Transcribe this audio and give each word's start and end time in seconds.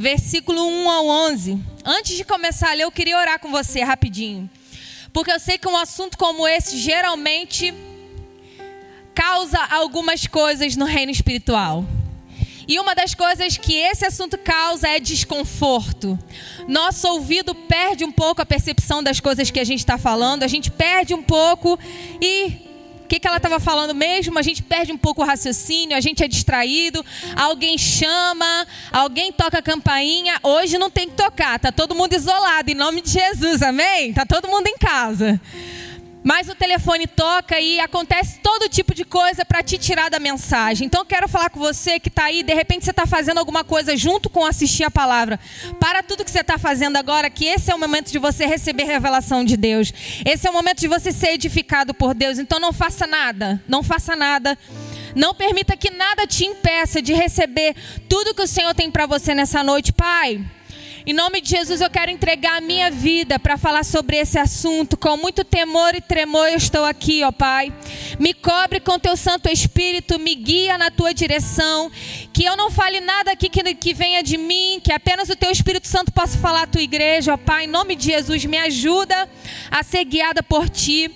capítulo 0.00 0.02
4, 0.02 0.02
versículo 0.02 0.66
1 0.66 0.90
ao 0.90 1.06
11. 1.06 1.58
Antes 1.84 2.16
de 2.16 2.24
começar 2.24 2.70
a 2.70 2.74
ler, 2.74 2.84
eu 2.84 2.92
queria 2.92 3.18
orar 3.18 3.38
com 3.38 3.50
você 3.50 3.82
rapidinho. 3.82 4.48
Porque 5.12 5.30
eu 5.30 5.38
sei 5.38 5.58
que 5.58 5.68
um 5.68 5.76
assunto 5.76 6.16
como 6.16 6.48
esse 6.48 6.78
geralmente 6.78 7.74
causa 9.14 9.58
algumas 9.70 10.26
coisas 10.26 10.76
no 10.76 10.86
reino 10.86 11.12
espiritual. 11.12 11.84
E 12.66 12.78
uma 12.78 12.94
das 12.94 13.14
coisas 13.14 13.56
que 13.56 13.74
esse 13.74 14.06
assunto 14.06 14.38
causa 14.38 14.88
é 14.88 15.00
desconforto. 15.00 16.18
Nosso 16.68 17.08
ouvido 17.08 17.52
perde 17.54 18.04
um 18.04 18.12
pouco 18.12 18.40
a 18.40 18.46
percepção 18.46 19.02
das 19.02 19.18
coisas 19.18 19.50
que 19.50 19.58
a 19.58 19.64
gente 19.64 19.80
está 19.80 19.98
falando, 19.98 20.44
a 20.44 20.48
gente 20.48 20.70
perde 20.70 21.12
um 21.12 21.22
pouco 21.22 21.78
e 22.20 22.69
que, 23.10 23.18
que 23.18 23.26
ela 23.26 23.38
estava 23.38 23.58
falando 23.58 23.92
mesmo? 23.92 24.38
A 24.38 24.42
gente 24.42 24.62
perde 24.62 24.92
um 24.92 24.96
pouco 24.96 25.20
o 25.20 25.24
raciocínio, 25.24 25.96
a 25.96 26.00
gente 26.00 26.22
é 26.22 26.28
distraído, 26.28 27.04
alguém 27.34 27.76
chama, 27.76 28.64
alguém 28.92 29.32
toca 29.32 29.58
a 29.58 29.62
campainha. 29.62 30.38
Hoje 30.44 30.78
não 30.78 30.88
tem 30.88 31.08
que 31.08 31.16
tocar, 31.16 31.58
tá 31.58 31.72
todo 31.72 31.92
mundo 31.92 32.14
isolado, 32.14 32.70
em 32.70 32.74
nome 32.74 33.00
de 33.02 33.10
Jesus, 33.10 33.62
amém? 33.62 34.12
Tá 34.12 34.24
todo 34.24 34.46
mundo 34.46 34.68
em 34.68 34.78
casa. 34.78 35.40
Mas 36.22 36.48
o 36.48 36.54
telefone 36.54 37.06
toca 37.06 37.58
e 37.58 37.80
acontece 37.80 38.38
todo 38.42 38.68
tipo 38.68 38.94
de 38.94 39.04
coisa 39.04 39.44
para 39.44 39.62
te 39.62 39.78
tirar 39.78 40.10
da 40.10 40.18
mensagem. 40.18 40.86
Então 40.86 41.00
eu 41.00 41.06
quero 41.06 41.28
falar 41.28 41.48
com 41.50 41.58
você 41.58 41.98
que 41.98 42.08
está 42.08 42.24
aí, 42.24 42.42
de 42.42 42.52
repente 42.52 42.84
você 42.84 42.90
está 42.90 43.06
fazendo 43.06 43.38
alguma 43.38 43.64
coisa 43.64 43.96
junto 43.96 44.28
com 44.28 44.44
assistir 44.44 44.84
a 44.84 44.90
palavra. 44.90 45.40
Para 45.78 46.02
tudo 46.02 46.24
que 46.24 46.30
você 46.30 46.40
está 46.40 46.58
fazendo 46.58 46.96
agora, 46.96 47.30
que 47.30 47.46
esse 47.46 47.70
é 47.70 47.74
o 47.74 47.78
momento 47.78 48.12
de 48.12 48.18
você 48.18 48.44
receber 48.44 48.84
revelação 48.84 49.44
de 49.44 49.56
Deus. 49.56 49.92
Esse 50.24 50.46
é 50.46 50.50
o 50.50 50.52
momento 50.52 50.80
de 50.80 50.88
você 50.88 51.10
ser 51.10 51.32
edificado 51.32 51.94
por 51.94 52.14
Deus. 52.14 52.38
Então 52.38 52.60
não 52.60 52.72
faça 52.72 53.06
nada, 53.06 53.62
não 53.66 53.82
faça 53.82 54.14
nada. 54.14 54.58
Não 55.14 55.34
permita 55.34 55.76
que 55.76 55.90
nada 55.90 56.26
te 56.26 56.44
impeça 56.44 57.02
de 57.02 57.12
receber 57.12 57.74
tudo 58.08 58.34
que 58.34 58.42
o 58.42 58.46
Senhor 58.46 58.74
tem 58.74 58.90
para 58.90 59.06
você 59.06 59.34
nessa 59.34 59.64
noite, 59.64 59.92
Pai. 59.92 60.44
Em 61.06 61.14
nome 61.14 61.40
de 61.40 61.48
Jesus, 61.48 61.80
eu 61.80 61.88
quero 61.88 62.10
entregar 62.10 62.58
a 62.58 62.60
minha 62.60 62.90
vida 62.90 63.38
para 63.38 63.56
falar 63.56 63.84
sobre 63.84 64.18
esse 64.18 64.38
assunto. 64.38 64.98
Com 64.98 65.16
muito 65.16 65.42
temor 65.42 65.94
e 65.94 66.00
tremor, 66.00 66.48
eu 66.48 66.58
estou 66.58 66.84
aqui, 66.84 67.24
ó 67.24 67.32
Pai. 67.32 67.72
Me 68.18 68.34
cobre 68.34 68.80
com 68.80 68.98
teu 68.98 69.16
Santo 69.16 69.48
Espírito, 69.48 70.18
me 70.18 70.34
guia 70.34 70.76
na 70.76 70.90
tua 70.90 71.14
direção. 71.14 71.90
Que 72.34 72.44
eu 72.44 72.54
não 72.54 72.70
fale 72.70 73.00
nada 73.00 73.32
aqui 73.32 73.48
que, 73.48 73.62
que 73.74 73.94
venha 73.94 74.22
de 74.22 74.36
mim, 74.36 74.78
que 74.84 74.92
apenas 74.92 75.30
o 75.30 75.36
teu 75.36 75.50
Espírito 75.50 75.88
Santo 75.88 76.12
possa 76.12 76.36
falar 76.36 76.64
à 76.64 76.66
tua 76.66 76.82
igreja, 76.82 77.32
ó 77.32 77.36
Pai. 77.38 77.64
Em 77.64 77.66
nome 77.66 77.96
de 77.96 78.04
Jesus, 78.04 78.44
me 78.44 78.58
ajuda 78.58 79.26
a 79.70 79.82
ser 79.82 80.04
guiada 80.04 80.42
por 80.42 80.68
ti. 80.68 81.10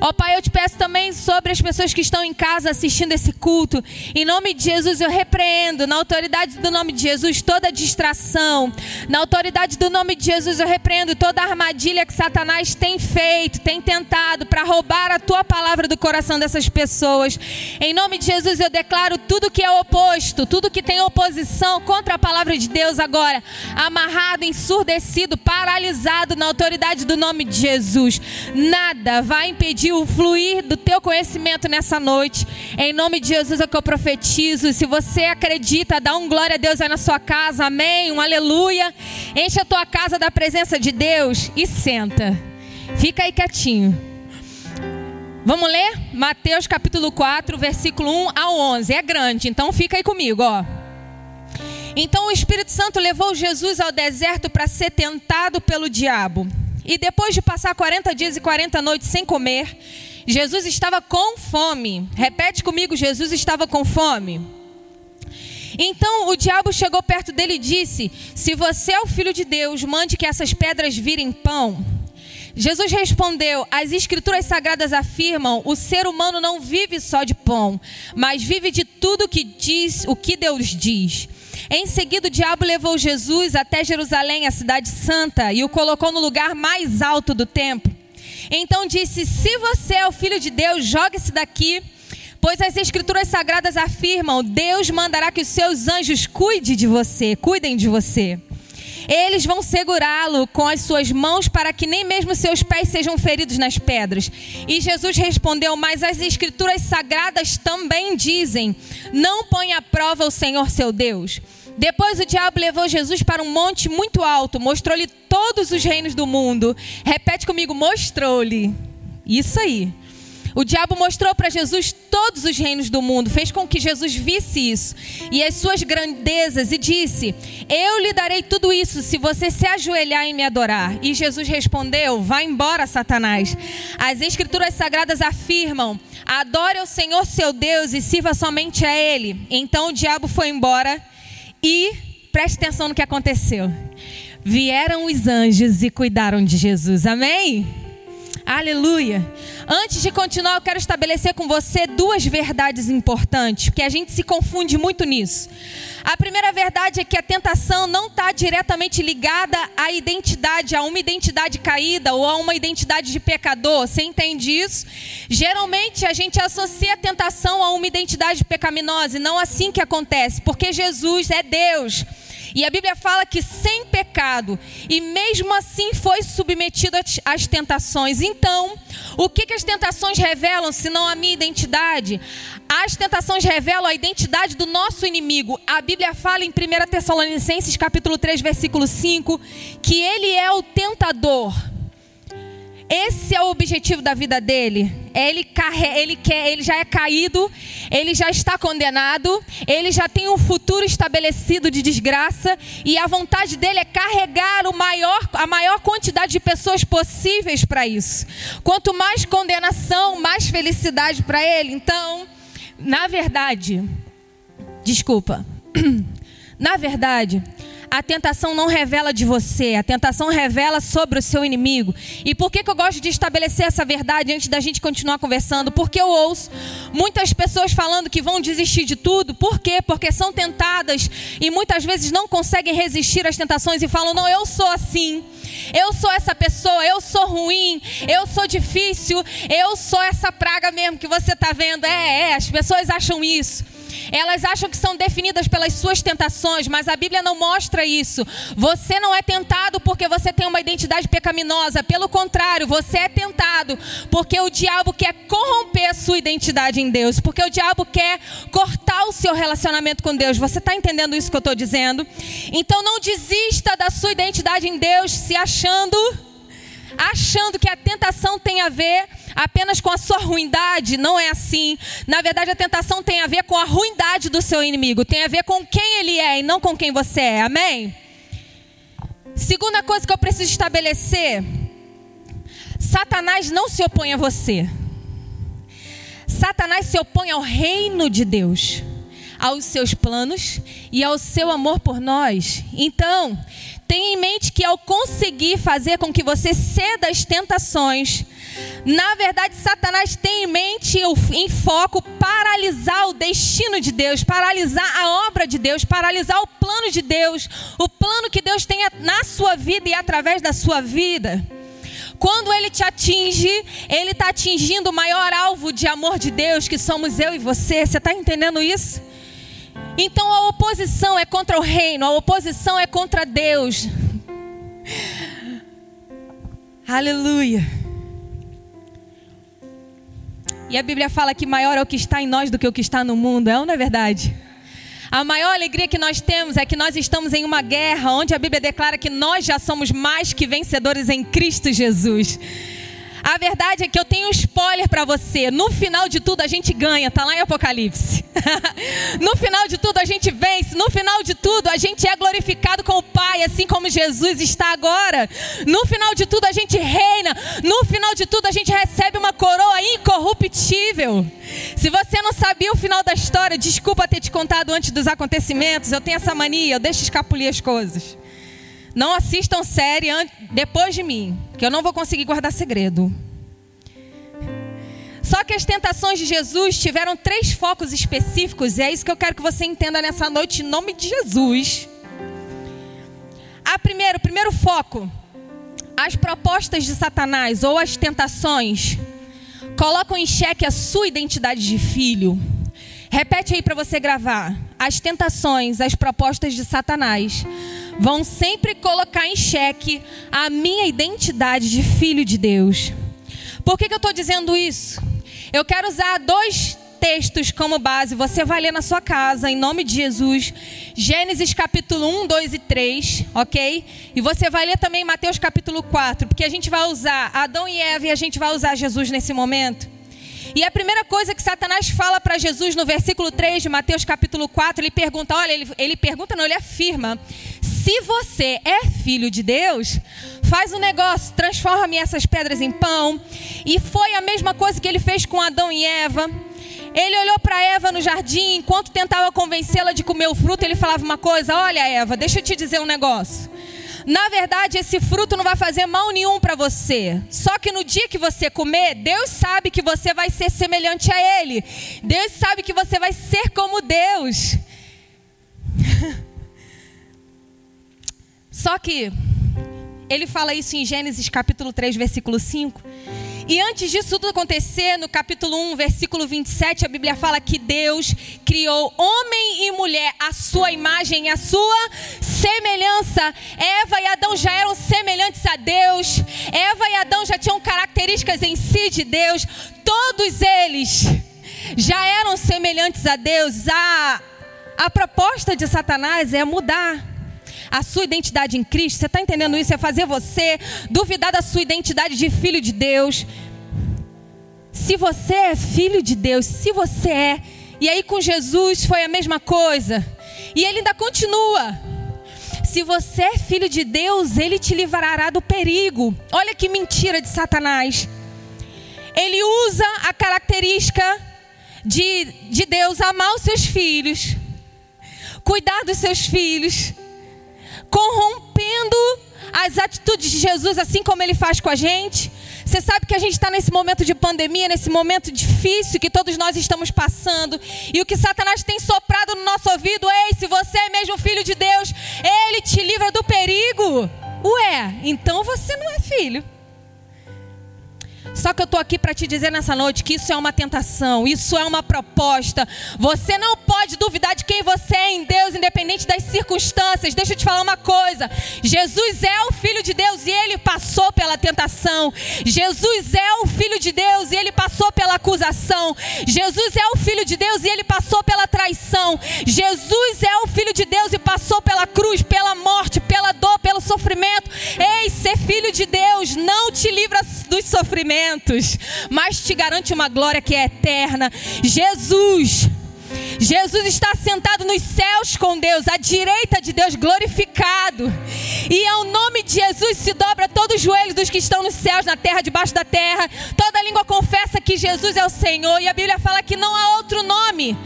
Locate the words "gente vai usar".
416.48-417.30, 418.16-418.74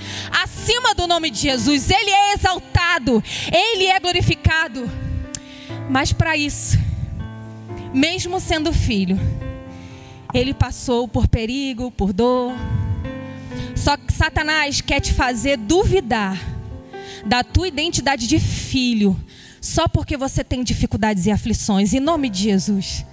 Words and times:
acima 0.43 0.95
do 0.95 1.07
nome 1.07 1.31
de 1.31 1.39
Jesus. 1.39 1.91
Ele 1.91 2.11
é 2.11 2.35
exaltado, 2.35 3.23
ele 3.53 3.87
é 3.87 4.01
glorificado. 4.01 4.91
Mas 5.89 6.13
para 6.13 6.37
isso, 6.37 6.79
mesmo 7.93 8.41
sendo 8.41 8.73
filho, 8.73 9.21
ele 10.33 10.55
passou 10.55 11.07
por 11.07 11.29
perigo, 11.29 11.91
por 11.91 12.13
dor. 12.13 12.53
Só 13.77 13.97
que 13.97 14.13
Satanás 14.13 14.81
quer 14.81 15.01
te 15.01 15.13
fazer 15.13 15.57
duvidar 15.57 16.39
da 17.25 17.45
tua 17.45 17.69
identidade 17.69 18.27
de 18.27 18.39
filho, 18.39 19.19
só 19.61 19.87
porque 19.87 20.17
você 20.17 20.43
tem 20.43 20.63
dificuldades 20.63 21.27
e 21.27 21.31
aflições, 21.31 21.93
em 21.93 22.01
nome 22.01 22.29
de 22.29 22.43
Jesus. 22.43 23.05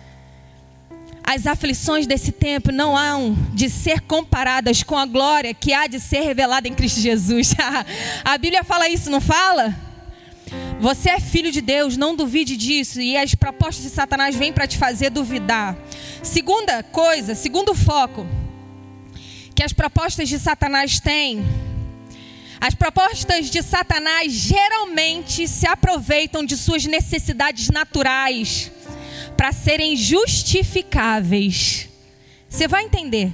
As 1.23 1.45
aflições 1.45 2.07
desse 2.07 2.31
tempo 2.31 2.71
não 2.71 2.97
hão 2.97 3.37
de 3.53 3.69
ser 3.69 4.01
comparadas 4.01 4.81
com 4.81 4.97
a 4.97 5.05
glória 5.05 5.53
que 5.53 5.71
há 5.71 5.85
de 5.85 5.99
ser 5.99 6.21
revelada 6.21 6.67
em 6.67 6.73
Cristo 6.73 6.99
Jesus. 6.99 7.53
a 8.25 8.37
Bíblia 8.37 8.63
fala 8.63 8.89
isso, 8.89 9.11
não 9.11 9.21
fala? 9.21 9.88
Você 10.79 11.09
é 11.09 11.19
filho 11.19 11.51
de 11.51 11.59
Deus, 11.59 11.97
não 11.97 12.15
duvide 12.15 12.55
disso. 12.55 13.01
E 13.01 13.17
as 13.17 13.35
propostas 13.35 13.83
de 13.83 13.89
Satanás 13.89 14.35
vêm 14.35 14.53
para 14.53 14.65
te 14.65 14.77
fazer 14.77 15.09
duvidar. 15.09 15.77
Segunda 16.23 16.81
coisa, 16.83 17.35
segundo 17.35 17.75
foco, 17.75 18.25
que 19.53 19.61
as 19.61 19.73
propostas 19.73 20.29
de 20.29 20.39
Satanás 20.39 20.99
têm. 20.99 21.43
As 22.61 22.73
propostas 22.73 23.49
de 23.49 23.61
Satanás 23.61 24.31
geralmente 24.31 25.47
se 25.47 25.67
aproveitam 25.67 26.45
de 26.45 26.55
suas 26.55 26.85
necessidades 26.85 27.69
naturais 27.69 28.71
para 29.35 29.51
serem 29.51 29.95
justificáveis. 29.95 31.89
Você 32.49 32.67
vai 32.67 32.83
entender. 32.85 33.31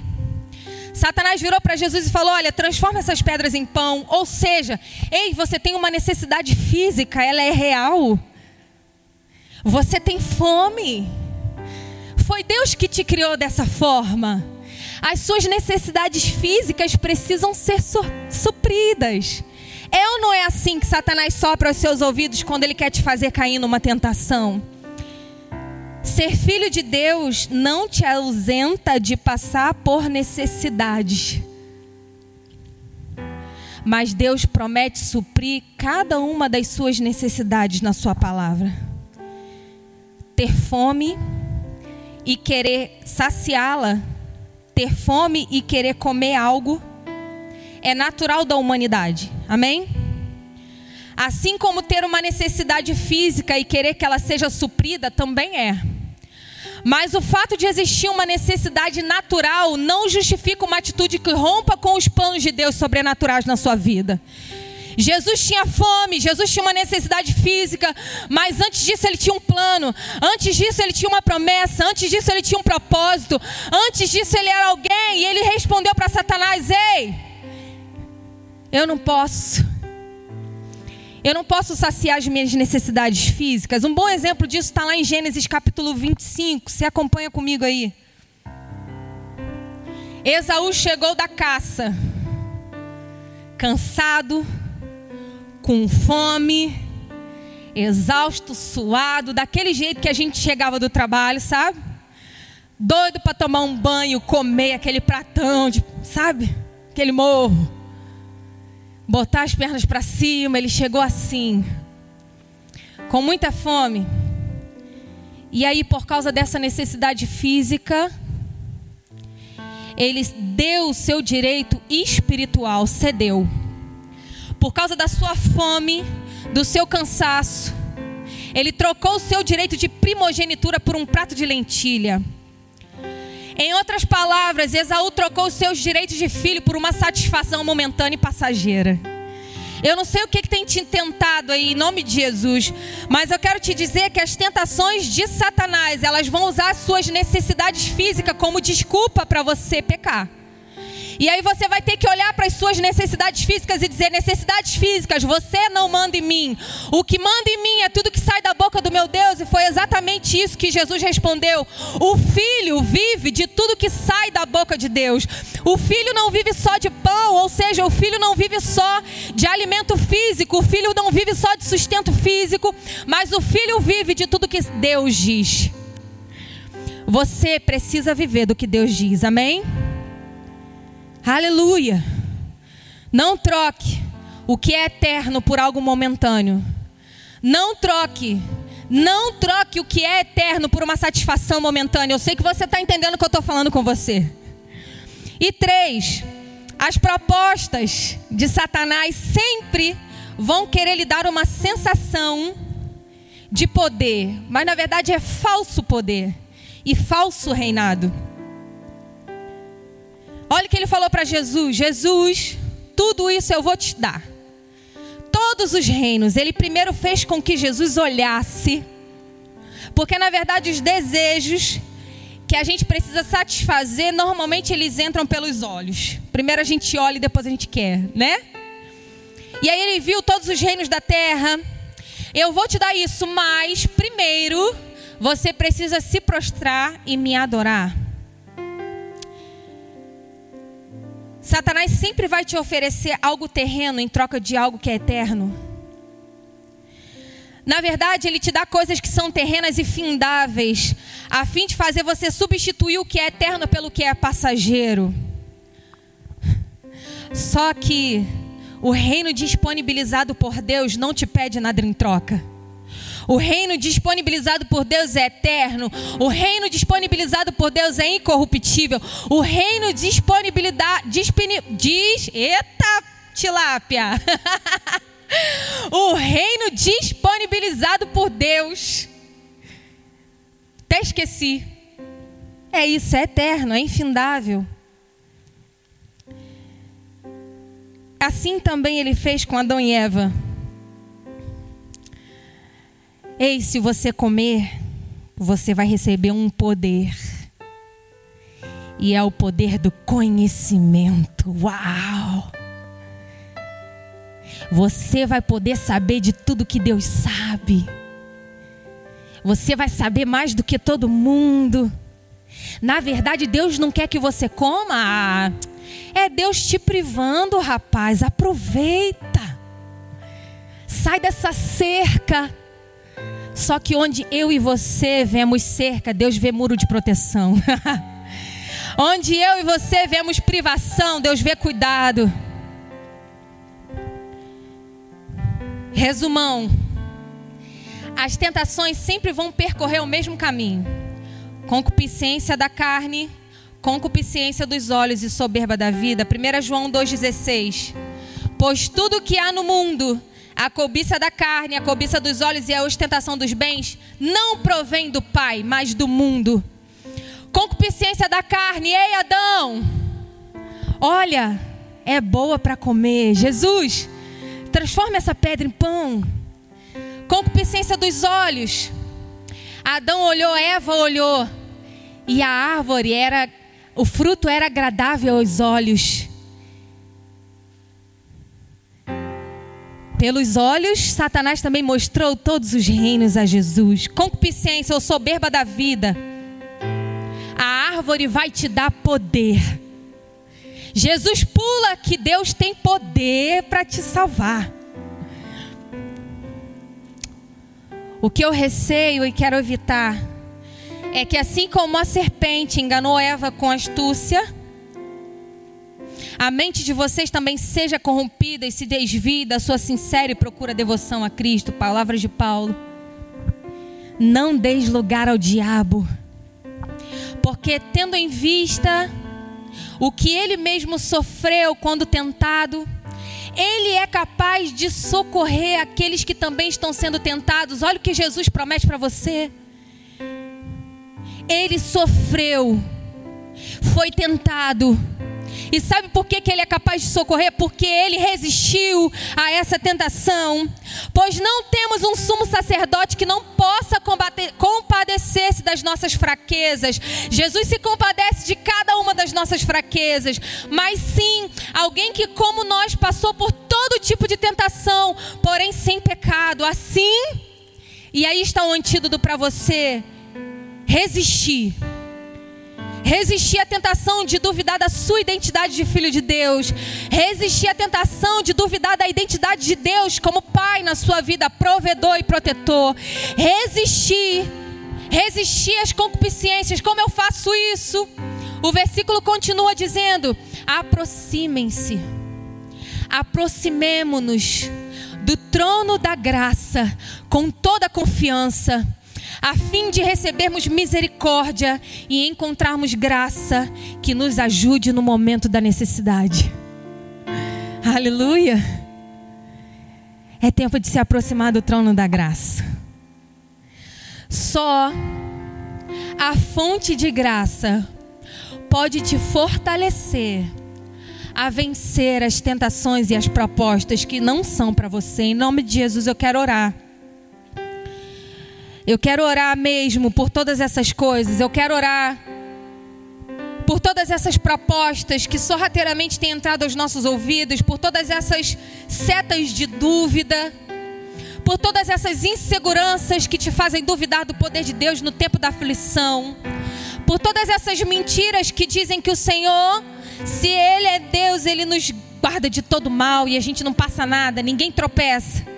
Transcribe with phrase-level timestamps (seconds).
[0.96, 4.04] Satanás virou para Jesus e falou: Olha, transforma essas pedras em pão.
[4.08, 8.18] Ou seja, ei, você tem uma necessidade física, ela é real.
[9.62, 11.06] Você tem fome.
[12.26, 14.44] Foi Deus que te criou dessa forma.
[15.02, 17.78] As suas necessidades físicas precisam ser
[18.30, 19.44] supridas.
[19.92, 23.02] É ou não é assim que Satanás sopra os seus ouvidos quando ele quer te
[23.02, 24.62] fazer cair numa tentação?
[26.06, 31.42] Ser filho de Deus não te ausenta de passar por necessidades.
[33.84, 38.72] Mas Deus promete suprir cada uma das suas necessidades na Sua palavra.
[40.34, 41.18] Ter fome
[42.24, 44.00] e querer saciá-la,
[44.74, 46.80] ter fome e querer comer algo,
[47.82, 49.30] é natural da humanidade.
[49.48, 49.88] Amém?
[51.16, 55.95] Assim como ter uma necessidade física e querer que ela seja suprida também é.
[56.88, 61.96] Mas o fato de existir uma necessidade natural não justifica uma atitude que rompa com
[61.96, 64.20] os planos de Deus sobrenaturais na sua vida.
[64.96, 67.92] Jesus tinha fome, Jesus tinha uma necessidade física,
[68.28, 72.30] mas antes disso ele tinha um plano, antes disso ele tinha uma promessa, antes disso
[72.30, 73.40] ele tinha um propósito,
[73.88, 77.16] antes disso ele era alguém e ele respondeu para Satanás: Ei,
[78.70, 79.66] eu não posso,
[81.26, 83.82] eu não posso saciar as minhas necessidades físicas.
[83.82, 86.70] Um bom exemplo disso está lá em Gênesis capítulo 25.
[86.70, 87.92] Se acompanha comigo aí.
[90.24, 91.92] Esaú chegou da caça,
[93.58, 94.46] cansado,
[95.62, 96.76] com fome,
[97.74, 101.76] exausto, suado, daquele jeito que a gente chegava do trabalho, sabe?
[102.78, 106.54] Doido para tomar um banho, comer aquele pratão, de, sabe?
[106.88, 107.75] Aquele morro
[109.06, 111.64] botar as pernas para cima, ele chegou assim,
[113.08, 114.06] com muita fome.
[115.52, 118.10] E aí, por causa dessa necessidade física,
[119.96, 123.48] ele deu o seu direito espiritual, cedeu.
[124.58, 126.04] Por causa da sua fome,
[126.52, 127.74] do seu cansaço,
[128.54, 132.22] ele trocou o seu direito de primogenitura por um prato de lentilha.
[133.58, 138.18] Em outras palavras, Esaú trocou os seus direitos de filho por uma satisfação momentânea e
[138.18, 139.00] passageira.
[139.82, 142.72] Eu não sei o que, que tem te tentado aí, em nome de Jesus,
[143.08, 147.06] mas eu quero te dizer que as tentações de Satanás, elas vão usar as suas
[147.06, 150.28] necessidades físicas como desculpa para você pecar.
[151.18, 154.76] E aí você vai ter que olhar para as suas necessidades físicas e dizer: necessidades
[154.76, 156.56] físicas, você não manda em mim.
[156.92, 159.40] O que manda em mim é tudo que sai da boca do meu Deus?
[159.40, 161.66] E foi exatamente isso que Jesus respondeu.
[162.00, 165.26] O filho vive de tudo que sai da boca de Deus.
[165.64, 169.02] O filho não vive só de pão, ou seja, o filho não vive só
[169.34, 172.74] de alimento físico, o filho não vive só de sustento físico,
[173.06, 175.70] mas o filho vive de tudo que Deus diz.
[177.06, 179.62] Você precisa viver do que Deus diz, amém?
[181.26, 182.04] Aleluia.
[183.12, 184.00] Não troque
[184.46, 186.64] o que é eterno por algo momentâneo.
[187.42, 188.40] Não troque.
[188.88, 192.14] Não troque o que é eterno por uma satisfação momentânea.
[192.14, 194.32] Eu sei que você está entendendo o que eu estou falando com você.
[195.40, 196.22] E três,
[196.78, 199.96] as propostas de Satanás sempre
[200.38, 202.54] vão querer lhe dar uma sensação
[203.50, 206.32] de poder, mas na verdade é falso poder
[206.84, 208.25] e falso reinado.
[210.48, 212.56] Olha o que ele falou para Jesus: Jesus,
[212.94, 214.22] tudo isso eu vou te dar.
[215.30, 216.36] Todos os reinos.
[216.36, 218.84] Ele primeiro fez com que Jesus olhasse,
[219.94, 221.80] porque na verdade os desejos
[222.46, 226.18] que a gente precisa satisfazer, normalmente eles entram pelos olhos.
[226.30, 228.38] Primeiro a gente olha e depois a gente quer, né?
[229.62, 231.58] E aí ele viu todos os reinos da terra.
[232.32, 234.76] Eu vou te dar isso, mas primeiro
[235.18, 238.05] você precisa se prostrar e me adorar.
[241.46, 245.56] Satanás sempre vai te oferecer algo terreno em troca de algo que é eterno.
[247.64, 250.96] Na verdade, ele te dá coisas que são terrenas e findáveis,
[251.30, 255.14] a fim de fazer você substituir o que é eterno pelo que é passageiro.
[257.32, 258.26] Só que
[258.82, 262.42] o reino disponibilizado por Deus não te pede nada em troca.
[263.28, 265.90] O reino disponibilizado por Deus é eterno.
[266.20, 269.00] O reino disponibilizado por Deus é incorruptível.
[269.28, 273.04] O reino disponibilidade disponi, diz, eita
[273.34, 274.10] tilápia.
[275.90, 279.08] o reino disponibilizado por Deus.
[280.82, 281.66] Até esqueci.
[282.70, 284.66] É isso, é eterno, é infindável.
[288.20, 290.32] Assim também ele fez com Adão e Eva.
[293.38, 294.80] Ei, se você comer,
[295.36, 297.14] você vai receber um poder.
[298.98, 301.54] E é o poder do conhecimento.
[301.60, 302.50] Uau!
[304.72, 307.86] Você vai poder saber de tudo que Deus sabe.
[309.44, 311.92] Você vai saber mais do que todo mundo.
[312.80, 315.52] Na verdade, Deus não quer que você coma.
[316.14, 318.22] É Deus te privando, rapaz.
[318.22, 319.58] Aproveita.
[320.86, 322.50] Sai dessa cerca
[323.56, 327.54] só que onde eu e você vemos cerca, Deus vê muro de proteção.
[328.98, 332.30] onde eu e você vemos privação, Deus vê cuidado.
[335.90, 336.68] Resumão:
[338.14, 340.86] as tentações sempre vão percorrer o mesmo caminho:
[341.66, 343.30] concupiscência da carne,
[343.80, 346.26] concupiscência dos olhos e soberba da vida.
[346.26, 347.94] 1 João 2,16.
[348.58, 350.20] Pois tudo que há no mundo,
[350.56, 355.10] a cobiça da carne, a cobiça dos olhos e a ostentação dos bens não provém
[355.10, 356.64] do Pai, mas do mundo.
[357.52, 359.84] Concupiscência da carne, ei Adão,
[361.00, 361.60] olha,
[362.04, 363.34] é boa para comer.
[363.34, 364.08] Jesus,
[364.72, 366.22] transforma essa pedra em pão.
[367.28, 368.90] Concupiscência dos olhos.
[369.84, 371.48] Adão olhou, Eva olhou,
[372.26, 373.48] e a árvore era,
[373.94, 376.28] o fruto era agradável aos olhos.
[380.18, 384.06] Pelos olhos, Satanás também mostrou todos os reinos a Jesus.
[384.06, 386.16] Concupiscência ou soberba da vida.
[387.54, 389.60] A árvore vai te dar poder.
[390.94, 394.72] Jesus pula que Deus tem poder para te salvar.
[398.22, 400.16] O que eu receio e quero evitar
[401.12, 404.42] é que assim como a serpente enganou Eva com astúcia,
[406.38, 410.74] a mente de vocês também seja corrompida e se desvie da sua sincera e procura
[410.74, 411.72] devoção a Cristo.
[411.72, 412.74] Palavras de Paulo.
[414.18, 416.08] Não deis lugar ao diabo,
[417.42, 419.10] porque tendo em vista
[420.00, 422.88] o que ele mesmo sofreu quando tentado,
[423.54, 427.82] ele é capaz de socorrer aqueles que também estão sendo tentados.
[427.82, 429.50] Olha o que Jesus promete para você.
[431.46, 432.82] Ele sofreu,
[433.94, 434.98] foi tentado
[435.76, 437.52] e sabe por que, que ele é capaz de socorrer?
[437.52, 440.66] Porque ele resistiu a essa tentação.
[441.12, 444.00] Pois não temos um sumo sacerdote que não possa
[444.56, 446.98] compadecer-se das nossas fraquezas.
[447.30, 450.40] Jesus se compadece de cada uma das nossas fraquezas.
[450.70, 456.64] Mas sim, alguém que, como nós, passou por todo tipo de tentação, porém sem pecado.
[456.64, 457.34] Assim
[458.14, 460.02] E aí está o antídoto para você
[460.86, 461.74] resistir.
[463.04, 466.72] Resistir à tentação de duvidar da sua identidade de filho de Deus.
[467.10, 472.16] Resistir à tentação de duvidar da identidade de Deus como pai na sua vida, provedor
[472.16, 472.94] e protetor.
[473.36, 474.44] Resistir.
[475.10, 476.80] Resistir às concupiscências.
[476.80, 478.08] Como eu faço isso?
[478.62, 482.00] O versículo continua dizendo: aproximem-se.
[483.08, 484.70] Aproximemo-nos
[485.22, 486.96] do trono da graça
[487.28, 488.86] com toda confiança
[489.40, 493.70] a fim de recebermos misericórdia e encontrarmos graça
[494.02, 496.52] que nos ajude no momento da necessidade.
[497.84, 498.58] Aleluia!
[500.40, 502.64] É tempo de se aproximar do trono da graça.
[504.28, 504.92] Só
[506.18, 507.86] a fonte de graça
[508.68, 510.44] pode te fortalecer
[511.34, 515.24] a vencer as tentações e as propostas que não são para você.
[515.24, 516.74] Em nome de Jesus, eu quero orar.
[518.86, 521.40] Eu quero orar mesmo por todas essas coisas.
[521.40, 522.16] Eu quero orar
[523.66, 529.48] por todas essas propostas que sorrateiramente têm entrado aos nossos ouvidos, por todas essas setas
[529.48, 530.54] de dúvida,
[531.44, 535.48] por todas essas inseguranças que te fazem duvidar do poder de Deus no tempo da
[535.48, 536.36] aflição,
[537.04, 539.82] por todas essas mentiras que dizem que o Senhor,
[540.24, 544.06] se Ele é Deus, Ele nos guarda de todo mal e a gente não passa
[544.06, 545.55] nada, ninguém tropeça.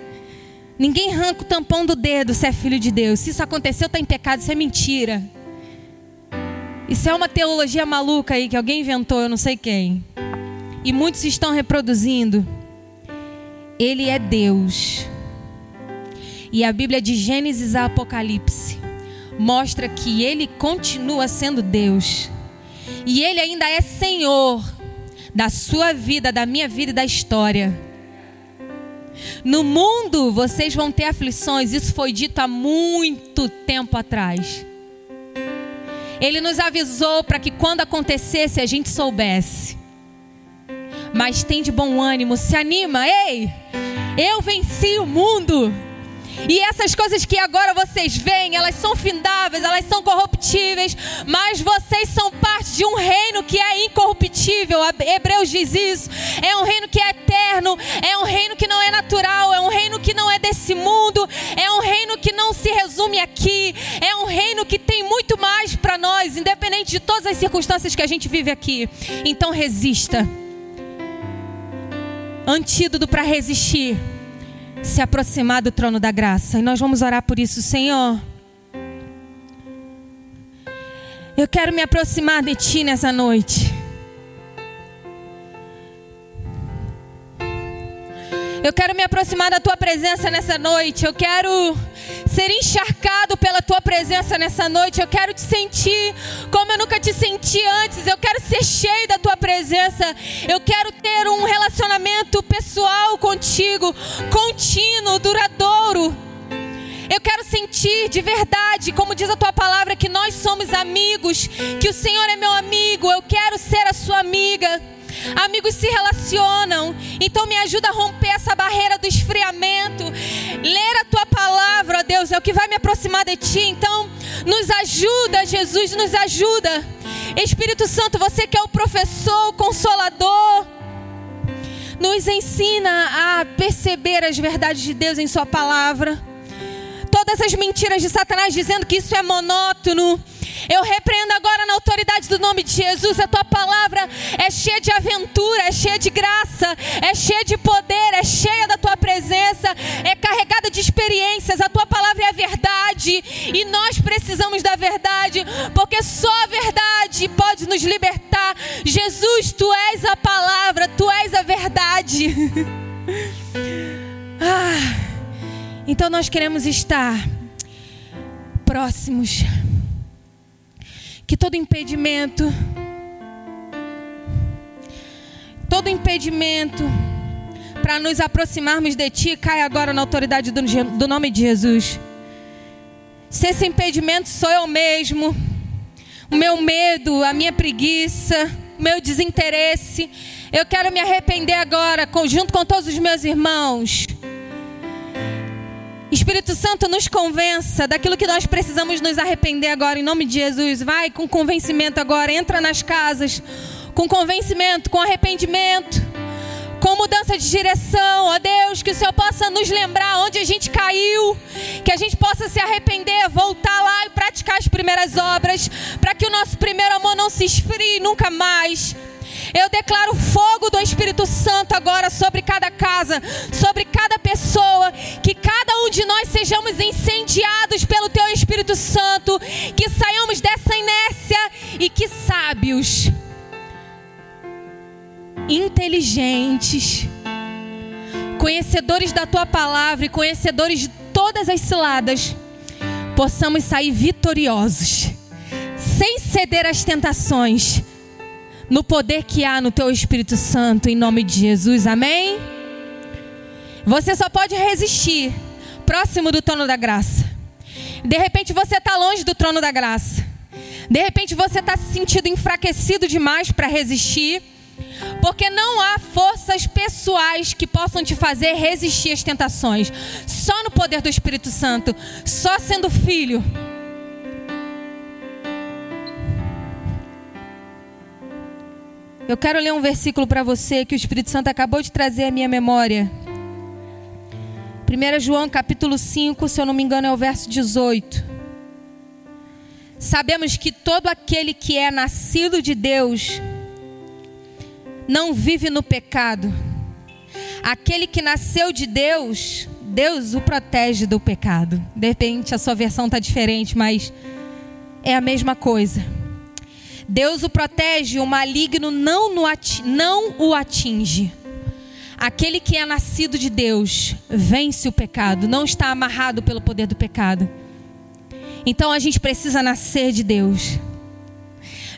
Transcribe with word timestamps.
Ninguém 0.79 1.13
arranca 1.13 1.41
o 1.41 1.45
tampão 1.45 1.85
do 1.85 1.93
dedo 1.93 2.33
se 2.33 2.47
é 2.47 2.53
filho 2.53 2.79
de 2.79 2.89
Deus. 2.89 3.19
Se 3.19 3.31
isso 3.31 3.43
aconteceu, 3.43 3.87
está 3.87 3.99
em 3.99 4.05
pecado, 4.05 4.39
isso 4.39 4.49
é 4.49 4.55
mentira. 4.55 5.21
Isso 6.87 7.09
é 7.09 7.13
uma 7.13 7.27
teologia 7.27 7.85
maluca 7.85 8.35
aí 8.35 8.47
que 8.47 8.55
alguém 8.55 8.79
inventou, 8.79 9.19
eu 9.19 9.27
não 9.27 9.35
sei 9.35 9.57
quem. 9.57 10.01
E 10.85 10.93
muitos 10.93 11.25
estão 11.25 11.51
reproduzindo. 11.51 12.47
Ele 13.77 14.09
é 14.09 14.17
Deus. 14.17 15.05
E 16.49 16.63
a 16.63 16.71
Bíblia 16.71 17.01
de 17.01 17.13
Gênesis 17.13 17.75
a 17.75 17.85
Apocalipse 17.85 18.77
mostra 19.37 19.89
que 19.89 20.23
ele 20.23 20.47
continua 20.47 21.27
sendo 21.27 21.61
Deus. 21.61 22.29
E 23.05 23.21
ele 23.21 23.41
ainda 23.41 23.69
é 23.69 23.81
Senhor 23.81 24.63
da 25.35 25.49
sua 25.49 25.93
vida, 25.93 26.31
da 26.31 26.45
minha 26.45 26.69
vida 26.69 26.91
e 26.91 26.93
da 26.93 27.03
história. 27.03 27.88
No 29.43 29.63
mundo 29.63 30.31
vocês 30.31 30.73
vão 30.75 30.91
ter 30.91 31.05
aflições, 31.05 31.73
isso 31.73 31.93
foi 31.93 32.11
dito 32.11 32.39
há 32.39 32.47
muito 32.47 33.47
tempo 33.49 33.97
atrás. 33.97 34.65
Ele 36.19 36.41
nos 36.41 36.59
avisou 36.59 37.23
para 37.23 37.39
que 37.39 37.51
quando 37.51 37.81
acontecesse 37.81 38.59
a 38.59 38.65
gente 38.65 38.89
soubesse. 38.89 39.77
Mas 41.13 41.43
tem 41.43 41.61
de 41.61 41.71
bom 41.71 42.01
ânimo, 42.01 42.37
se 42.37 42.55
anima, 42.55 43.07
ei! 43.07 43.49
Eu 44.17 44.41
venci 44.41 44.99
o 44.99 45.05
mundo. 45.05 45.73
E 46.47 46.59
essas 46.59 46.95
coisas 46.95 47.25
que 47.25 47.37
agora 47.37 47.73
vocês 47.73 48.15
veem, 48.17 48.55
elas 48.55 48.75
são 48.75 48.95
findáveis, 48.95 49.63
elas 49.63 49.85
são 49.85 50.01
corruptíveis, 50.01 50.95
mas 51.25 51.61
vocês 51.61 52.09
são 52.09 52.31
parte 52.31 52.71
de 52.71 52.85
um 52.85 52.95
reino 52.95 53.43
que 53.43 53.59
é 53.59 53.85
incorruptível. 53.85 54.79
Hebreus 54.99 55.49
diz 55.49 55.73
isso. 55.73 56.09
É 56.41 56.55
um 56.57 56.63
reino 56.63 56.87
que 56.87 56.99
é 56.99 57.09
eterno, 57.09 57.77
é 58.01 58.17
um 58.17 58.23
reino 58.23 58.55
que 58.55 58.67
não 58.67 58.81
é 58.81 58.91
natural, 58.91 59.53
é 59.53 59.59
um 59.59 59.67
reino 59.67 59.99
que 59.99 60.13
não 60.13 60.29
é 60.29 60.39
desse 60.39 60.73
mundo, 60.73 61.27
é 61.55 61.71
um 61.71 61.81
reino 61.81 62.17
que 62.17 62.31
não 62.31 62.53
se 62.53 62.69
resume 62.69 63.19
aqui, 63.19 63.75
é 64.01 64.15
um 64.15 64.25
reino 64.25 64.65
que 64.65 64.79
tem 64.79 65.03
muito 65.03 65.39
mais 65.39 65.75
para 65.75 65.97
nós, 65.97 66.37
independente 66.37 66.91
de 66.91 66.99
todas 66.99 67.25
as 67.25 67.37
circunstâncias 67.37 67.95
que 67.95 68.01
a 68.01 68.07
gente 68.07 68.27
vive 68.27 68.51
aqui. 68.51 68.89
Então 69.25 69.51
resista. 69.51 70.27
Antídoto 72.47 73.07
para 73.07 73.21
resistir 73.21 73.97
se 74.83 75.01
aproximar 75.01 75.61
do 75.61 75.71
trono 75.71 75.99
da 75.99 76.11
graça. 76.11 76.59
E 76.59 76.61
nós 76.61 76.79
vamos 76.79 77.01
orar 77.01 77.23
por 77.23 77.39
isso, 77.39 77.61
Senhor. 77.61 78.19
Eu 81.37 81.47
quero 81.47 81.73
me 81.73 81.81
aproximar 81.81 82.43
de 82.43 82.55
Ti 82.55 82.83
nessa 82.83 83.11
noite. 83.11 83.78
Eu 88.61 88.73
quero 88.73 88.93
me 88.93 89.03
aproximar 89.03 89.49
da 89.49 89.59
Tua 89.59 89.77
presença 89.77 90.29
nessa 90.29 90.57
noite. 90.57 91.05
Eu 91.05 91.13
quero 91.13 91.77
ser 92.27 92.49
encharcado 92.51 93.37
pela 93.37 93.61
tua 93.61 93.79
presença 93.81 94.37
nessa 94.37 94.67
noite. 94.67 94.99
Eu 94.99 95.07
quero 95.07 95.33
te 95.33 95.41
sentir 95.41 96.13
como 96.51 96.71
eu 96.73 96.77
nunca 96.77 96.99
te 96.99 97.13
senti 97.13 97.63
antes. 97.83 98.05
Eu 98.05 98.17
quero 98.17 98.41
ser 98.41 98.63
cheio 98.63 99.07
da 99.07 99.17
tua 99.17 99.37
presença. 99.37 100.15
Eu 100.47 100.59
quero 100.59 100.91
ter 100.91 101.27
um 101.27 101.45
relacionamento 101.45 102.43
pessoal 102.43 103.17
contigo, 103.17 103.95
contínuo, 104.29 105.19
duradouro. 105.19 106.15
Eu 107.09 107.21
quero 107.21 107.43
sentir 107.43 108.09
de 108.09 108.21
verdade, 108.21 108.91
como 108.91 109.15
diz 109.15 109.29
a 109.29 109.35
tua 109.35 109.51
palavra, 109.51 109.95
que 109.95 110.09
nós 110.09 110.35
somos 110.35 110.71
amigos, 110.73 111.47
que 111.79 111.89
o 111.89 111.93
Senhor 111.93 112.29
é 112.29 112.35
meu 112.35 112.51
amigo. 112.51 113.09
Eu 113.09 113.21
quero 113.21 113.57
ser 113.57 113.87
a 113.87 113.93
sua 113.93 114.19
amiga. 114.19 114.98
Amigos 115.45 115.75
se 115.75 115.87
relacionam. 115.87 116.95
Então 117.19 117.45
me 117.45 117.57
ajuda 117.57 117.89
a 117.89 117.91
romper 117.91 118.29
essa 118.29 118.55
barreira 118.55 118.97
do 118.97 119.07
esfriamento. 119.07 120.03
Ler 120.61 120.95
a 121.01 121.05
tua 121.05 121.25
palavra, 121.25 121.99
ó 121.99 122.03
Deus, 122.03 122.31
é 122.31 122.37
o 122.37 122.41
que 122.41 122.53
vai 122.53 122.67
me 122.67 122.75
aproximar 122.75 123.25
de 123.25 123.35
ti. 123.35 123.61
Então, 123.61 124.09
nos 124.45 124.69
ajuda, 124.69 125.45
Jesus, 125.45 125.95
nos 125.95 126.13
ajuda. 126.13 126.85
Espírito 127.35 127.87
Santo, 127.87 128.17
você 128.17 128.47
que 128.47 128.57
é 128.57 128.61
o 128.61 128.67
professor, 128.67 129.49
o 129.49 129.53
consolador, 129.53 130.65
nos 131.99 132.27
ensina 132.27 133.39
a 133.39 133.45
perceber 133.45 134.23
as 134.23 134.37
verdades 134.37 134.81
de 134.81 134.93
Deus 134.93 135.17
em 135.17 135.27
Sua 135.27 135.45
palavra. 135.45 136.28
Todas 137.11 137.41
as 137.41 137.53
mentiras 137.53 138.01
de 138.01 138.09
Satanás 138.09 138.53
dizendo 138.53 138.85
que 138.85 138.97
isso 138.97 139.15
é 139.15 139.21
monótono, 139.21 140.21
eu 140.67 140.83
repreendo 140.83 141.33
agora 141.33 141.65
na 141.65 141.73
autoridade 141.73 142.27
do 142.27 142.39
nome 142.39 142.63
de 142.63 142.71
Jesus. 142.71 143.19
A 143.19 143.27
tua 143.27 143.43
palavra 143.43 144.09
é 144.37 144.49
cheia 144.49 144.81
de 144.81 144.91
aventura, 144.91 145.63
é 145.63 145.71
cheia 145.71 145.97
de 145.97 146.09
graça, 146.09 146.75
é 147.01 147.15
cheia 147.15 147.43
de 147.43 147.57
poder, 147.57 148.13
é 148.13 148.23
cheia 148.23 148.67
da 148.67 148.77
tua 148.77 148.97
presença, 148.97 149.75
é 150.03 150.15
carregada 150.15 150.69
de 150.69 150.79
experiências. 150.79 151.61
A 151.61 151.69
tua 151.69 151.85
palavra 151.85 152.23
é 152.23 152.29
a 152.29 152.31
verdade 152.31 153.23
e 153.53 153.65
nós 153.65 153.99
precisamos 153.99 154.61
da 154.61 154.75
verdade, 154.75 155.45
porque 155.73 156.01
só 156.03 156.31
a 156.43 156.47
verdade 156.47 157.29
pode 157.29 157.67
nos 157.67 157.81
libertar. 157.83 158.55
Jesus, 158.85 159.53
tu 159.53 159.71
és 159.93 160.05
a 160.05 160.15
palavra, 160.15 160.87
tu 160.89 161.09
és 161.09 161.33
a 161.33 161.41
verdade. 161.41 162.35
ah, 164.41 165.08
então 165.91 166.07
nós 166.07 166.29
queremos 166.29 166.67
estar 166.67 167.27
próximos 168.63 169.43
que 171.25 171.35
todo 171.35 171.55
impedimento, 171.55 172.43
todo 175.67 175.89
impedimento 175.89 176.83
para 177.81 177.97
nos 177.97 178.19
aproximarmos 178.19 178.95
de 178.95 179.09
Ti 179.09 179.35
cai 179.35 179.61
agora 179.61 179.91
na 179.91 180.01
autoridade 180.01 180.51
do, 180.51 180.61
do 180.61 181.07
nome 181.07 181.31
de 181.31 181.41
Jesus. 181.41 181.99
Se 183.27 183.47
esse 183.47 183.65
impedimento 183.65 184.29
sou 184.29 184.51
eu 184.51 184.67
mesmo, 184.67 185.35
o 186.29 186.35
meu 186.35 186.61
medo, 186.61 187.23
a 187.23 187.33
minha 187.33 187.51
preguiça, 187.51 188.47
o 188.77 188.83
meu 188.83 189.01
desinteresse, 189.01 190.07
eu 190.51 190.67
quero 190.67 190.93
me 190.93 190.99
arrepender 190.99 191.53
agora, 191.53 192.07
junto 192.27 192.53
com 192.53 192.63
todos 192.63 192.85
os 192.85 192.99
meus 192.99 193.23
irmãos. 193.23 194.05
Espírito 196.11 196.55
Santo 196.55 196.87
nos 196.87 197.07
convença 197.07 197.87
daquilo 197.87 198.17
que 198.17 198.25
nós 198.25 198.47
precisamos 198.47 198.99
nos 198.99 199.19
arrepender 199.19 199.67
agora, 199.67 199.99
em 199.99 200.03
nome 200.03 200.25
de 200.25 200.33
Jesus. 200.33 200.81
Vai 200.81 201.11
com 201.11 201.27
convencimento 201.27 201.99
agora, 201.99 202.31
entra 202.31 202.59
nas 202.59 202.81
casas, 202.81 203.43
com 203.93 204.07
convencimento, 204.07 204.89
com 204.89 204.99
arrependimento, 204.99 206.01
com 206.79 206.95
mudança 206.95 207.37
de 207.37 207.47
direção, 207.47 208.25
ó 208.25 208.39
Deus, 208.39 208.81
que 208.81 208.89
o 208.89 208.95
Senhor 208.95 209.13
possa 209.13 209.51
nos 209.51 209.69
lembrar 209.69 210.17
onde 210.25 210.39
a 210.39 210.43
gente 210.43 210.71
caiu, 210.71 211.37
que 211.85 211.91
a 211.91 211.97
gente 211.97 212.17
possa 212.17 212.49
se 212.49 212.59
arrepender, 212.59 213.29
voltar 213.29 213.83
lá 213.83 214.07
e 214.07 214.09
praticar 214.09 214.57
as 214.57 214.67
primeiras 214.67 215.15
obras, 215.15 215.69
para 216.01 216.15
que 216.15 216.25
o 216.25 216.31
nosso 216.31 216.57
primeiro 216.57 216.95
amor 216.95 217.15
não 217.15 217.29
se 217.29 217.45
esfrie 217.45 217.99
nunca 217.99 218.31
mais. 218.31 218.95
Eu 219.53 219.69
declaro 219.69 220.15
fogo 220.15 220.69
do 220.69 220.79
Espírito 220.79 221.25
Santo 221.25 221.73
agora 221.73 222.09
sobre 222.09 222.41
cada 222.41 222.69
casa, 222.71 223.21
sobre 223.51 223.85
cada 223.85 224.19
pessoa, 224.19 224.91
que 225.23 225.33
cada 225.33 225.85
um 225.85 225.89
de 225.89 226.05
nós 226.05 226.29
sejamos 226.29 226.79
incendiados 226.79 227.85
pelo 227.85 228.09
Teu 228.09 228.27
Espírito 228.27 228.75
Santo, 228.75 229.39
que 229.75 229.89
saiamos 229.89 230.41
dessa 230.41 230.75
inércia 230.75 231.51
e 231.79 231.89
que 231.89 232.07
sábios 232.07 233.09
inteligentes, 235.49 237.07
conhecedores 238.37 239.11
da 239.11 239.25
tua 239.25 239.45
palavra 239.45 240.05
e 240.05 240.09
conhecedores 240.09 240.81
de 240.81 240.89
todas 241.11 241.49
as 241.49 241.59
ciladas, 241.59 242.35
possamos 243.15 243.63
sair 243.63 243.91
vitoriosos, 243.91 245.09
sem 245.77 246.19
ceder 246.19 246.65
às 246.65 246.83
tentações, 246.83 247.81
no 248.69 248.83
poder 248.83 249.23
que 249.23 249.43
há 249.43 249.59
no 249.59 249.71
teu 249.71 249.89
Espírito 249.89 250.37
Santo, 250.37 250.89
em 250.89 250.95
nome 250.95 251.23
de 251.23 251.39
Jesus, 251.39 251.87
amém? 251.87 252.37
Você 253.85 254.15
só 254.15 254.29
pode 254.29 254.53
resistir 254.55 255.33
próximo 255.85 256.31
do 256.31 256.41
trono 256.41 256.67
da 256.67 256.75
graça. 256.75 257.25
De 258.05 258.17
repente 258.17 258.53
você 258.53 258.77
está 258.77 258.95
longe 258.97 259.23
do 259.23 259.33
trono 259.33 259.59
da 259.59 259.71
graça. 259.71 260.23
De 260.89 261.01
repente 261.01 261.33
você 261.35 261.59
está 261.59 261.75
se 261.75 261.93
sentindo 261.93 262.27
enfraquecido 262.27 263.07
demais 263.07 263.51
para 263.51 263.67
resistir. 263.67 264.41
Porque 265.21 265.49
não 265.49 265.81
há 265.81 265.99
forças 265.99 266.65
pessoais 266.65 267.53
que 267.53 267.67
possam 267.67 268.03
te 268.03 268.15
fazer 268.15 268.53
resistir 268.53 269.11
às 269.11 269.23
tentações. 269.23 269.91
Só 270.25 270.63
no 270.63 270.71
poder 270.71 271.01
do 271.01 271.09
Espírito 271.09 271.49
Santo, 271.49 271.95
só 272.25 272.57
sendo 272.59 272.89
filho. 272.89 273.43
Eu 279.29 279.37
quero 279.37 279.59
ler 279.59 279.71
um 279.71 279.79
versículo 279.79 280.25
para 280.25 280.41
você 280.41 280.83
que 280.83 280.95
o 280.95 280.97
Espírito 280.97 281.29
Santo 281.29 281.49
acabou 281.49 281.83
de 281.83 281.91
trazer 281.91 282.23
à 282.23 282.31
minha 282.31 282.47
memória. 282.47 283.11
1 284.91 285.19
João 285.19 285.47
capítulo 285.47 285.99
5, 285.99 286.49
se 286.49 286.59
eu 286.59 286.65
não 286.65 286.73
me 286.73 286.81
engano, 286.81 287.05
é 287.05 287.11
o 287.13 287.15
verso 287.15 287.47
18. 287.47 288.25
Sabemos 289.99 290.57
que 290.57 290.71
todo 290.71 291.05
aquele 291.05 291.53
que 291.53 291.77
é 291.77 291.91
nascido 291.91 292.59
de 292.59 292.73
Deus 292.73 293.39
não 295.07 295.31
vive 295.31 295.69
no 295.69 295.83
pecado. 295.83 296.51
Aquele 297.61 298.07
que 298.07 298.23
nasceu 298.23 298.73
de 298.73 298.87
Deus, 298.87 299.69
Deus 299.83 300.33
o 300.33 300.41
protege 300.41 301.05
do 301.05 301.19
pecado. 301.19 301.79
De 301.95 302.07
repente 302.07 302.55
a 302.55 302.57
sua 302.57 302.73
versão 302.73 303.05
está 303.05 303.19
diferente, 303.19 303.77
mas 303.77 304.11
é 305.03 305.15
a 305.15 305.21
mesma 305.21 305.55
coisa. 305.55 306.03
Deus 307.09 307.41
o 307.41 307.49
protege, 307.49 308.19
o 308.19 308.25
maligno 308.25 308.91
não, 308.91 309.33
no 309.33 309.41
não 309.83 310.35
o 310.37 310.53
atinge. 310.53 311.33
Aquele 312.15 312.59
que 312.59 312.77
é 312.77 312.85
nascido 312.85 313.35
de 313.35 313.49
Deus 313.49 314.15
vence 314.29 314.87
o 314.87 314.91
pecado, 314.91 315.47
não 315.47 315.65
está 315.65 315.87
amarrado 315.87 316.43
pelo 316.43 316.61
poder 316.61 316.85
do 316.85 316.95
pecado. 316.95 317.49
Então 318.63 318.91
a 318.91 318.99
gente 318.99 319.19
precisa 319.19 319.63
nascer 319.63 320.11
de 320.11 320.21
Deus. 320.21 320.77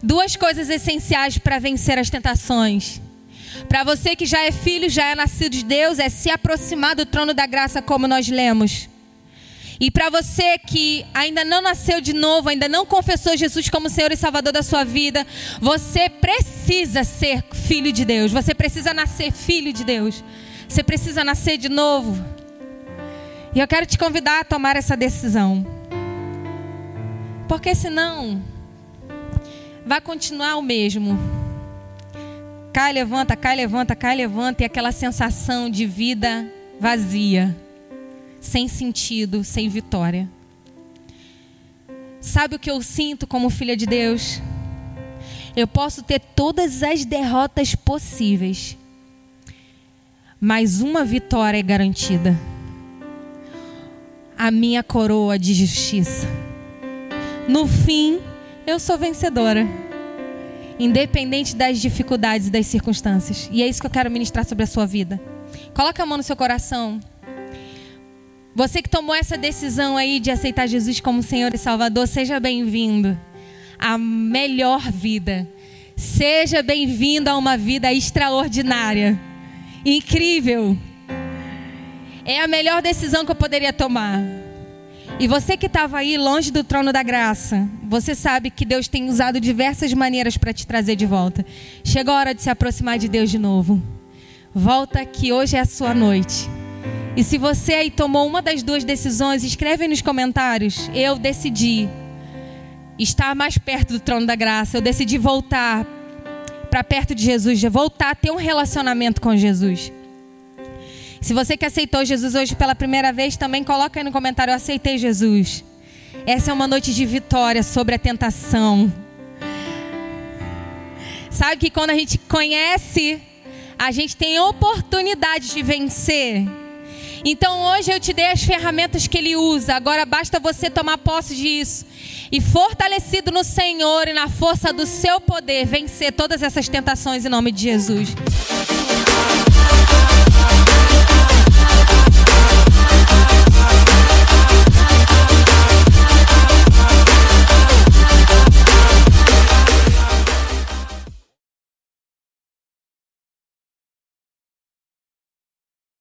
Duas 0.02 0.38
coisas 0.38 0.70
essenciais 0.70 1.38
para 1.38 1.60
vencer 1.60 2.00
as 2.00 2.10
tentações. 2.10 3.02
Para 3.68 3.84
você 3.84 4.16
que 4.16 4.26
já 4.26 4.46
é 4.46 4.52
filho, 4.52 4.90
já 4.90 5.08
é 5.08 5.16
nascido 5.16 5.52
de 5.52 5.66
Deus, 5.66 6.00
é 6.00 6.08
se 6.08 6.30
aproximar 6.30 6.96
do 6.96 7.06
trono 7.06 7.34
da 7.34 7.46
graça, 7.46 7.82
como 7.82 8.08
nós 8.08 8.30
lemos. 8.30 8.88
E 9.82 9.90
para 9.90 10.12
você 10.12 10.60
que 10.60 11.04
ainda 11.12 11.44
não 11.44 11.60
nasceu 11.60 12.00
de 12.00 12.14
novo, 12.14 12.50
ainda 12.50 12.70
não 12.70 12.86
confessou 12.86 13.36
Jesus 13.36 13.68
como 13.68 13.90
Senhor 13.90 14.12
e 14.12 14.16
Salvador 14.16 14.54
da 14.54 14.62
sua 14.62 14.84
vida, 14.84 15.26
você 15.60 16.08
precisa 16.08 17.04
ser 17.04 17.44
filho 17.52 17.92
de 17.92 18.06
Deus. 18.06 18.32
Você 18.32 18.54
precisa 18.54 18.94
nascer 18.94 19.32
filho 19.32 19.74
de 19.74 19.84
Deus. 19.84 20.24
Você 20.70 20.84
precisa 20.84 21.24
nascer 21.24 21.58
de 21.58 21.68
novo. 21.68 22.24
E 23.56 23.60
eu 23.60 23.68
quero 23.68 23.88
te 23.88 23.98
convidar 23.98 24.42
a 24.42 24.44
tomar 24.44 24.76
essa 24.76 24.96
decisão. 24.96 25.66
Porque 27.48 27.74
senão 27.74 28.40
vai 29.84 30.00
continuar 30.00 30.58
o 30.58 30.62
mesmo. 30.62 31.18
Cai, 32.72 32.94
levanta, 32.94 33.36
cai, 33.36 33.56
levanta, 33.56 33.96
cai, 33.96 34.16
levanta, 34.16 34.62
e 34.62 34.66
aquela 34.68 34.92
sensação 34.92 35.72
de 35.72 35.88
vida 35.88 36.48
vazia, 36.80 37.58
sem 38.42 38.68
sentido, 38.68 39.44
sem 39.44 39.70
vitória. 39.70 40.28
Sabe 42.20 42.56
o 42.56 42.60
que 42.60 42.70
eu 42.70 42.82
sinto 42.82 43.26
como 43.26 43.50
filha 43.50 43.78
de 43.78 43.86
Deus? 43.86 44.42
Eu 45.56 45.68
posso 45.68 46.02
ter 46.02 46.20
todas 46.20 46.82
as 46.82 47.06
derrotas 47.06 47.76
possíveis, 47.76 48.78
mas 50.40 50.82
uma 50.82 51.06
vitória 51.06 51.58
é 51.58 51.64
garantida: 51.64 52.38
a 54.38 54.50
minha 54.50 54.84
coroa 54.84 55.38
de 55.38 55.54
justiça. 55.54 56.28
No 57.48 57.68
fim, 57.68 58.20
eu 58.66 58.80
sou 58.80 58.98
vencedora. 58.98 59.68
Independente 60.80 61.56
das 61.56 61.80
dificuldades 61.80 62.48
e 62.48 62.50
das 62.50 62.66
circunstâncias. 62.66 63.48
E 63.52 63.62
é 63.62 63.68
isso 63.68 63.80
que 63.80 63.86
eu 63.86 63.92
quero 63.92 64.10
ministrar 64.10 64.46
sobre 64.46 64.64
a 64.64 64.68
sua 64.68 64.86
vida. 64.86 65.22
Coloca 65.76 66.02
a 66.02 66.06
mão 66.08 66.18
no 66.18 66.24
seu 66.24 66.36
coração. 66.36 67.00
Você 68.54 68.82
que 68.82 68.90
tomou 68.90 69.16
essa 69.16 69.38
decisão 69.38 69.96
aí 69.96 70.20
de 70.20 70.30
aceitar 70.30 70.68
Jesus 70.68 71.00
como 71.00 71.24
Senhor 71.24 71.54
e 71.54 71.58
Salvador, 71.58 72.06
seja 72.06 72.38
bem-vindo 72.38 73.18
à 73.80 73.98
melhor 73.98 74.92
vida. 74.92 75.48
Seja 75.96 76.62
bem-vindo 76.62 77.30
a 77.30 77.38
uma 77.38 77.56
vida 77.56 77.94
extraordinária, 77.94 79.18
incrível. 79.86 80.78
É 82.26 82.42
a 82.42 82.48
melhor 82.48 82.82
decisão 82.82 83.24
que 83.24 83.32
eu 83.32 83.36
poderia 83.36 83.72
tomar. 83.72 84.20
E 85.18 85.28
você 85.28 85.56
que 85.56 85.68
estava 85.68 86.00
aí 86.00 86.18
longe 86.18 86.52
do 86.52 86.64
trono 86.64 86.92
da 86.92 87.04
graça, 87.04 87.70
você 87.84 88.14
sabe 88.14 88.50
que 88.50 88.66
Deus 88.66 88.88
tem 88.88 89.08
usado 89.08 89.40
diversas 89.40 89.94
maneiras 89.94 90.36
para 90.36 90.52
te 90.52 90.68
trazer 90.68 90.98
de 90.98 91.06
volta. 91.06 91.46
Chegou 91.86 92.14
a 92.14 92.18
hora 92.18 92.36
de 92.36 92.42
se 92.42 92.50
aproximar 92.50 93.00
de 93.00 93.08
Deus 93.08 93.30
de 93.30 93.40
novo. 93.40 93.82
Volta 94.54 95.06
que 95.06 95.32
hoje 95.32 95.56
é 95.56 95.62
a 95.62 95.66
sua 95.66 95.94
noite. 95.94 96.50
E 97.16 97.24
se 97.24 97.38
você 97.38 97.74
aí 97.74 97.92
tomou 97.92 98.26
uma 98.26 98.42
das 98.42 98.64
duas 98.64 98.86
decisões, 98.86 99.44
escreve 99.44 99.88
nos 99.88 100.02
comentários. 100.02 100.90
Eu 100.94 101.18
decidi 101.18 101.90
estar 102.98 103.36
mais 103.36 103.58
perto 103.58 103.94
do 103.94 104.00
trono 104.00 104.26
da 104.26 104.36
graça. 104.36 104.78
Eu 104.78 104.82
decidi 104.82 105.18
voltar 105.18 105.86
para 106.70 106.84
perto 106.86 107.14
de 107.14 107.24
Jesus, 107.24 107.62
voltar 107.64 108.12
a 108.12 108.16
ter 108.16 108.32
um 108.32 108.38
relacionamento 108.38 109.20
com 109.20 109.36
Jesus. 109.36 109.92
Se 111.20 111.34
você 111.34 111.58
que 111.58 111.66
aceitou 111.66 112.06
Jesus 112.06 112.34
hoje 112.34 112.56
pela 112.56 112.74
primeira 112.74 113.12
vez, 113.12 113.36
também 113.36 113.64
coloca 113.64 114.00
aí 114.00 114.04
no 114.06 114.12
comentário: 114.12 114.52
Eu 114.52 114.56
aceitei 114.56 114.98
Jesus. 114.98 115.66
Essa 116.26 116.52
é 116.52 116.54
uma 116.54 116.68
noite 116.68 116.94
de 116.94 117.06
vitória 117.06 117.62
sobre 117.62 117.94
a 117.94 118.00
tentação. 118.00 118.92
Sabe 121.30 121.58
que 121.58 121.70
quando 121.70 121.90
a 121.90 121.96
gente 121.96 122.18
conhece, 122.18 123.22
a 123.78 123.92
gente 123.92 124.16
tem 124.16 124.40
oportunidade 124.40 125.50
de 125.50 125.62
vencer. 125.62 126.61
Então 127.24 127.62
hoje 127.72 127.92
eu 127.92 128.00
te 128.00 128.14
dei 128.14 128.28
as 128.32 128.44
ferramentas 128.44 129.08
que 129.08 129.18
ele 129.18 129.36
usa. 129.36 129.76
Agora 129.76 130.06
basta 130.06 130.40
você 130.40 130.70
tomar 130.70 130.98
posse 130.98 131.36
disso. 131.36 131.86
E 132.32 132.42
fortalecido 132.42 133.32
no 133.32 133.44
Senhor 133.44 134.08
e 134.08 134.14
na 134.14 134.28
força 134.28 134.72
do 134.72 134.86
seu 134.86 135.20
poder, 135.20 135.66
vencer 135.66 136.12
todas 136.14 136.42
essas 136.42 136.68
tentações 136.68 137.26
em 137.26 137.30
nome 137.30 137.52
de 137.52 137.64
Jesus. 137.64 138.10